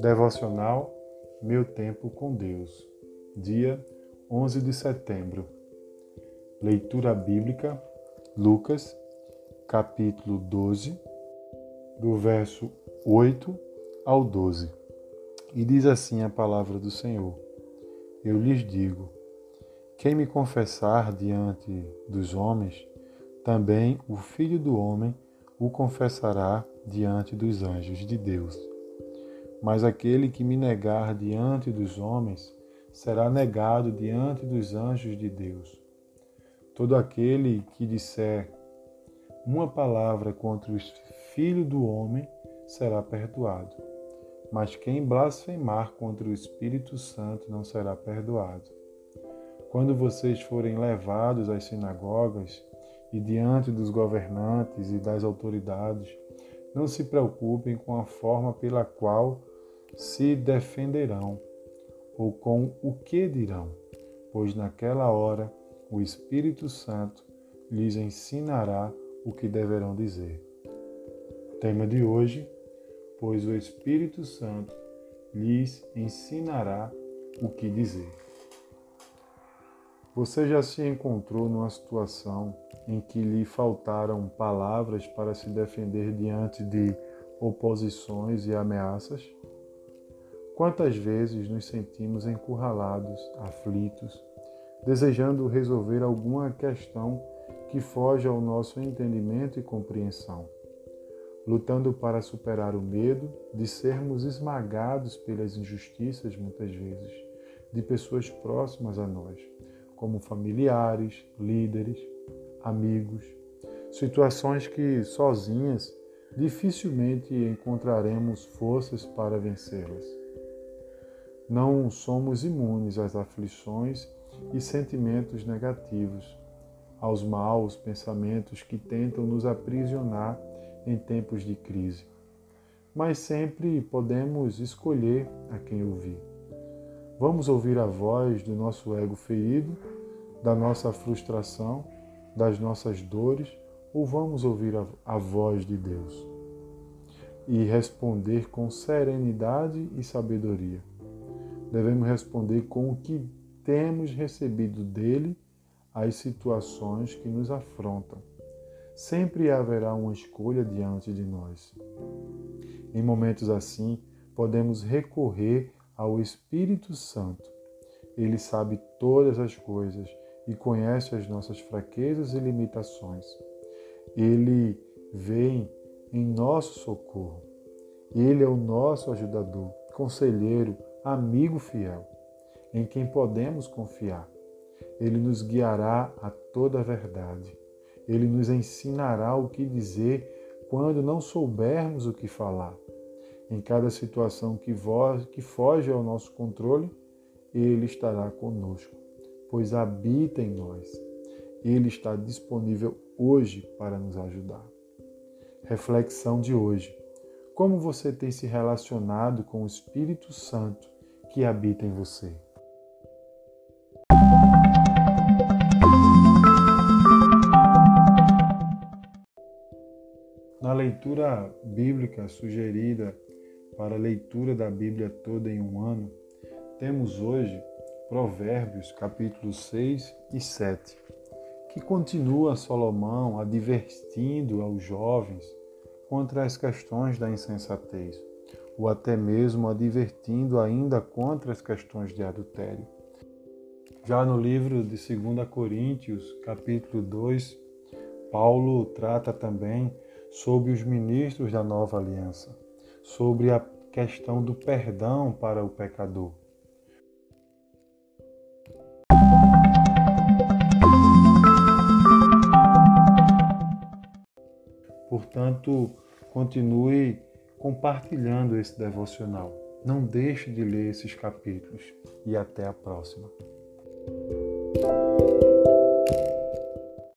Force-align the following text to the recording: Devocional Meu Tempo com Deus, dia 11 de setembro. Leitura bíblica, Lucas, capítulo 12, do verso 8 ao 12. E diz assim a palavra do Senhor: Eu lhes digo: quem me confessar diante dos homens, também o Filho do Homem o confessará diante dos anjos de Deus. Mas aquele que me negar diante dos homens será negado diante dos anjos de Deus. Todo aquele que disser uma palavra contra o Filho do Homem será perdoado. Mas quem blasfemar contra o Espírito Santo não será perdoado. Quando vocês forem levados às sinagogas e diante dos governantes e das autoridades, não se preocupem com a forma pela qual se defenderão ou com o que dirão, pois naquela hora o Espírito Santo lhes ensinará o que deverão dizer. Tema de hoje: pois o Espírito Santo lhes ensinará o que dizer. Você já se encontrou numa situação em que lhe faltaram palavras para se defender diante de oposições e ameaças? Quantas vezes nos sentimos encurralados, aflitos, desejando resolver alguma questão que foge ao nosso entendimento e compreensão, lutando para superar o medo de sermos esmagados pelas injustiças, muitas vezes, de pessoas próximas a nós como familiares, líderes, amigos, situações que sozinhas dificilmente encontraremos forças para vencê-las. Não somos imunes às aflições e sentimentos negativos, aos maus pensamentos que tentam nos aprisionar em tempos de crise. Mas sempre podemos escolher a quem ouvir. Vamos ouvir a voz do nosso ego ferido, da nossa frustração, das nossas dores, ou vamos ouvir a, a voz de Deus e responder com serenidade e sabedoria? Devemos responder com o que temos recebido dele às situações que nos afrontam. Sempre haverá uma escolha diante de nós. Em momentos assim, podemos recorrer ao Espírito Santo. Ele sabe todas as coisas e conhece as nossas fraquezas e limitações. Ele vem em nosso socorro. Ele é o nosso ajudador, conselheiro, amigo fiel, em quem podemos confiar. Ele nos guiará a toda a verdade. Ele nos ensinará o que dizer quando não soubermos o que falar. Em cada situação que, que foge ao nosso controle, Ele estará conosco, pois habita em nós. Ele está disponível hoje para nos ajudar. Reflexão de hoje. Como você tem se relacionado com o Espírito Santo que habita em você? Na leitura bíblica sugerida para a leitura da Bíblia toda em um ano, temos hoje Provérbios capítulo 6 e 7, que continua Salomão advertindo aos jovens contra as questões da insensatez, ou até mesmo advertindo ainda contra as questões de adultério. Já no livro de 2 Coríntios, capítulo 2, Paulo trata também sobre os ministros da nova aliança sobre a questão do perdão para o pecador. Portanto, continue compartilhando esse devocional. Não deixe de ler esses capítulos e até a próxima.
Devocional 0.00 0.94
Meu 1.42 1.64
Tempo 1.64 2.08
com 2.08 2.32
Deus, 2.32 2.88
dia 3.36 3.84
11 4.30 4.62
de 4.62 4.72
setembro. 4.72 5.44
Leitura 6.62 7.12
bíblica, 7.12 7.82
Lucas, 8.36 8.96
capítulo 9.66 10.38
12, 10.38 10.96
do 11.98 12.16
verso 12.16 12.70
8 13.04 13.58
ao 14.06 14.22
12. 14.22 14.70
E 15.52 15.64
diz 15.64 15.84
assim 15.84 16.22
a 16.22 16.30
palavra 16.30 16.78
do 16.78 16.92
Senhor: 16.92 17.34
Eu 18.24 18.38
lhes 18.38 18.64
digo: 18.64 19.08
quem 19.96 20.14
me 20.14 20.28
confessar 20.28 21.12
diante 21.12 21.84
dos 22.08 22.34
homens, 22.34 22.86
também 23.44 23.98
o 24.08 24.16
Filho 24.16 24.60
do 24.60 24.76
Homem 24.76 25.12
o 25.58 25.68
confessará 25.68 26.64
diante 26.86 27.34
dos 27.34 27.64
anjos 27.64 27.98
de 27.98 28.16
Deus. 28.16 28.67
Mas 29.62 29.82
aquele 29.82 30.28
que 30.28 30.44
me 30.44 30.56
negar 30.56 31.14
diante 31.14 31.70
dos 31.70 31.98
homens 31.98 32.54
será 32.92 33.28
negado 33.28 33.90
diante 33.92 34.44
dos 34.44 34.74
anjos 34.74 35.16
de 35.16 35.28
Deus. 35.28 35.80
Todo 36.74 36.94
aquele 36.96 37.64
que 37.74 37.86
disser 37.86 38.50
uma 39.44 39.66
palavra 39.66 40.32
contra 40.32 40.72
o 40.72 40.78
Filho 41.34 41.64
do 41.64 41.84
Homem 41.84 42.28
será 42.66 43.02
perdoado. 43.02 43.74
Mas 44.52 44.76
quem 44.76 45.04
blasfemar 45.04 45.92
contra 45.92 46.28
o 46.28 46.32
Espírito 46.32 46.96
Santo 46.96 47.50
não 47.50 47.64
será 47.64 47.96
perdoado. 47.96 48.70
Quando 49.70 49.94
vocês 49.94 50.40
forem 50.40 50.78
levados 50.78 51.50
às 51.50 51.64
sinagogas 51.64 52.64
e 53.12 53.20
diante 53.20 53.70
dos 53.70 53.90
governantes 53.90 54.90
e 54.90 54.98
das 54.98 55.24
autoridades, 55.24 56.08
não 56.74 56.86
se 56.86 57.04
preocupem 57.04 57.76
com 57.76 57.96
a 57.96 58.04
forma 58.04 58.52
pela 58.52 58.84
qual 58.84 59.40
se 59.96 60.36
defenderão 60.36 61.40
ou 62.16 62.32
com 62.32 62.72
o 62.82 62.92
que 62.92 63.28
dirão, 63.28 63.70
pois 64.32 64.54
naquela 64.54 65.10
hora 65.10 65.52
o 65.90 66.00
Espírito 66.00 66.68
Santo 66.68 67.24
lhes 67.70 67.96
ensinará 67.96 68.92
o 69.24 69.32
que 69.32 69.48
deverão 69.48 69.94
dizer. 69.94 70.42
Tema 71.60 71.86
de 71.86 72.02
hoje: 72.02 72.48
pois 73.18 73.46
o 73.46 73.54
Espírito 73.54 74.24
Santo 74.24 74.74
lhes 75.34 75.84
ensinará 75.94 76.92
o 77.42 77.48
que 77.48 77.68
dizer. 77.68 78.27
Você 80.18 80.48
já 80.48 80.60
se 80.60 80.84
encontrou 80.84 81.48
numa 81.48 81.70
situação 81.70 82.52
em 82.88 83.00
que 83.00 83.22
lhe 83.22 83.44
faltaram 83.44 84.28
palavras 84.28 85.06
para 85.06 85.32
se 85.32 85.48
defender 85.48 86.12
diante 86.12 86.64
de 86.64 86.92
oposições 87.38 88.44
e 88.44 88.52
ameaças? 88.52 89.22
Quantas 90.56 90.96
vezes 90.96 91.48
nos 91.48 91.66
sentimos 91.66 92.26
encurralados, 92.26 93.20
aflitos, 93.38 94.20
desejando 94.84 95.46
resolver 95.46 96.02
alguma 96.02 96.50
questão 96.50 97.22
que 97.68 97.78
foge 97.78 98.26
ao 98.26 98.40
nosso 98.40 98.80
entendimento 98.80 99.60
e 99.60 99.62
compreensão, 99.62 100.48
lutando 101.46 101.92
para 101.92 102.20
superar 102.20 102.74
o 102.74 102.82
medo 102.82 103.32
de 103.54 103.68
sermos 103.68 104.24
esmagados 104.24 105.16
pelas 105.16 105.56
injustiças, 105.56 106.36
muitas 106.36 106.74
vezes, 106.74 107.12
de 107.72 107.82
pessoas 107.82 108.28
próximas 108.28 108.98
a 108.98 109.06
nós 109.06 109.38
como 109.98 110.20
familiares, 110.20 111.26
líderes, 111.38 111.98
amigos, 112.62 113.24
situações 113.90 114.66
que 114.66 115.02
sozinhas 115.02 115.92
dificilmente 116.36 117.34
encontraremos 117.34 118.44
forças 118.44 119.04
para 119.04 119.38
vencê-las. 119.38 120.04
Não 121.48 121.90
somos 121.90 122.44
imunes 122.44 122.98
às 122.98 123.16
aflições 123.16 124.08
e 124.52 124.60
sentimentos 124.60 125.44
negativos, 125.44 126.38
aos 127.00 127.22
maus 127.22 127.76
pensamentos 127.76 128.62
que 128.62 128.78
tentam 128.78 129.24
nos 129.24 129.46
aprisionar 129.46 130.38
em 130.86 130.96
tempos 130.96 131.42
de 131.42 131.54
crise. 131.54 132.06
Mas 132.94 133.18
sempre 133.18 133.80
podemos 133.80 134.60
escolher 134.60 135.28
a 135.50 135.58
quem 135.58 135.82
ouvir. 135.82 136.37
Vamos 137.18 137.48
ouvir 137.48 137.76
a 137.78 137.86
voz 137.86 138.44
do 138.44 138.54
nosso 138.54 138.94
ego 138.96 139.16
ferido, 139.16 139.76
da 140.42 140.54
nossa 140.54 140.92
frustração, 140.92 141.84
das 142.36 142.60
nossas 142.60 143.02
dores, 143.02 143.48
ou 143.92 144.06
vamos 144.06 144.44
ouvir 144.44 144.76
a, 144.76 144.86
a 145.04 145.18
voz 145.18 145.66
de 145.66 145.76
Deus 145.76 146.26
e 147.48 147.64
responder 147.64 148.48
com 148.50 148.70
serenidade 148.70 149.88
e 149.96 150.04
sabedoria? 150.04 150.80
Devemos 151.72 152.06
responder 152.06 152.68
com 152.68 152.90
o 152.90 152.96
que 152.96 153.26
temos 153.64 154.12
recebido 154.12 154.84
dele 154.84 155.36
às 155.92 156.14
situações 156.14 157.14
que 157.16 157.28
nos 157.28 157.50
afrontam. 157.50 158.22
Sempre 158.94 159.50
haverá 159.50 159.92
uma 159.92 160.12
escolha 160.12 160.64
diante 160.64 161.12
de 161.12 161.24
nós. 161.24 161.74
Em 162.94 163.02
momentos 163.02 163.50
assim, 163.50 163.98
podemos 164.34 164.82
recorrer 164.82 165.72
ao 165.98 166.20
Espírito 166.20 166.94
Santo. 166.94 167.50
Ele 168.16 168.38
sabe 168.38 168.80
todas 169.00 169.38
as 169.40 169.56
coisas 169.56 170.08
e 170.46 170.54
conhece 170.54 171.14
as 171.16 171.28
nossas 171.28 171.58
fraquezas 171.58 172.34
e 172.34 172.38
limitações. 172.38 173.26
Ele 174.16 174.80
vem 175.12 175.68
em 176.12 176.24
nosso 176.24 176.78
socorro. 176.78 177.42
Ele 178.14 178.44
é 178.44 178.48
o 178.48 178.56
nosso 178.56 179.12
ajudador, 179.12 179.70
conselheiro, 179.94 180.78
amigo 181.04 181.58
fiel, 181.58 182.06
em 182.72 182.86
quem 182.86 183.06
podemos 183.06 183.66
confiar. 183.66 184.28
Ele 185.00 185.18
nos 185.18 185.42
guiará 185.42 186.12
a 186.22 186.30
toda 186.30 186.80
a 186.80 186.82
verdade. 186.82 187.58
Ele 188.06 188.26
nos 188.26 188.48
ensinará 188.48 189.34
o 189.34 189.48
que 189.48 189.66
dizer 189.66 190.66
quando 190.70 191.02
não 191.02 191.20
soubermos 191.20 192.06
o 192.06 192.12
que 192.12 192.26
falar. 192.26 192.74
Em 193.50 193.62
cada 193.62 193.88
situação 193.88 194.58
que, 194.58 194.74
que 195.30 195.40
foge 195.40 195.90
ao 195.90 196.02
nosso 196.02 196.30
controle, 196.32 196.90
Ele 197.54 197.86
estará 197.86 198.30
conosco, 198.30 198.94
pois 199.50 199.72
habita 199.72 200.42
em 200.42 200.50
nós. 200.50 200.86
Ele 201.64 201.88
está 201.88 202.14
disponível 202.14 202.98
hoje 203.16 203.62
para 203.78 203.98
nos 203.98 204.18
ajudar. 204.18 204.64
Reflexão 205.64 206.42
de 206.42 206.54
hoje. 206.54 206.94
Como 207.54 207.78
você 207.78 208.12
tem 208.12 208.30
se 208.30 208.46
relacionado 208.46 209.42
com 209.42 209.62
o 209.62 209.66
Espírito 209.66 210.30
Santo 210.30 210.86
que 211.32 211.42
habita 211.42 211.86
em 211.86 211.92
você? 211.92 212.30
Na 220.60 220.74
leitura 220.74 221.50
bíblica 221.64 222.28
sugerida 222.28 223.16
para 223.78 223.94
a 223.94 223.98
leitura 223.98 224.56
da 224.56 224.68
Bíblia 224.68 225.08
toda 225.08 225.48
em 225.48 225.60
um 225.60 225.80
ano, 225.80 226.10
temos 226.80 227.20
hoje 227.20 227.62
Provérbios 228.08 228.90
capítulo 228.90 229.52
6 229.52 230.16
e 230.34 230.40
7, 230.40 230.98
que 231.72 231.80
continua 231.80 232.56
Salomão 232.56 233.38
advertindo 233.38 234.62
aos 234.62 234.82
jovens 234.82 235.44
contra 236.08 236.42
as 236.42 236.56
questões 236.56 237.20
da 237.20 237.30
insensatez, 237.30 238.20
ou 238.76 238.88
até 238.88 239.16
mesmo 239.16 239.68
advertindo 239.68 240.58
ainda 240.58 241.00
contra 241.00 241.52
as 241.52 241.62
questões 241.62 242.12
de 242.12 242.24
adultério. 242.24 242.84
Já 244.04 244.24
no 244.24 244.40
livro 244.40 244.82
de 244.82 245.16
2 245.16 245.48
Coríntios, 245.48 246.32
capítulo 246.44 247.00
2, 247.00 247.56
Paulo 248.32 248.86
trata 248.86 249.32
também 249.32 249.94
sobre 250.32 250.72
os 250.72 250.82
ministros 250.82 251.52
da 251.52 251.62
nova 251.62 251.98
aliança 251.98 252.66
sobre 253.08 253.50
a 253.50 253.58
questão 254.06 254.40
do 254.40 254.54
perdão 254.54 255.32
para 255.32 255.64
o 255.64 255.68
pecador. 255.68 256.32
Portanto, 265.10 265.90
continue 266.32 267.20
compartilhando 267.58 268.56
esse 268.56 268.78
devocional. 268.78 269.52
Não 269.84 270.04
deixe 270.04 270.48
de 270.48 270.62
ler 270.62 270.90
esses 270.90 271.16
capítulos 271.16 271.82
e 272.24 272.36
até 272.36 272.68
a 272.68 272.72
próxima. 272.72 273.28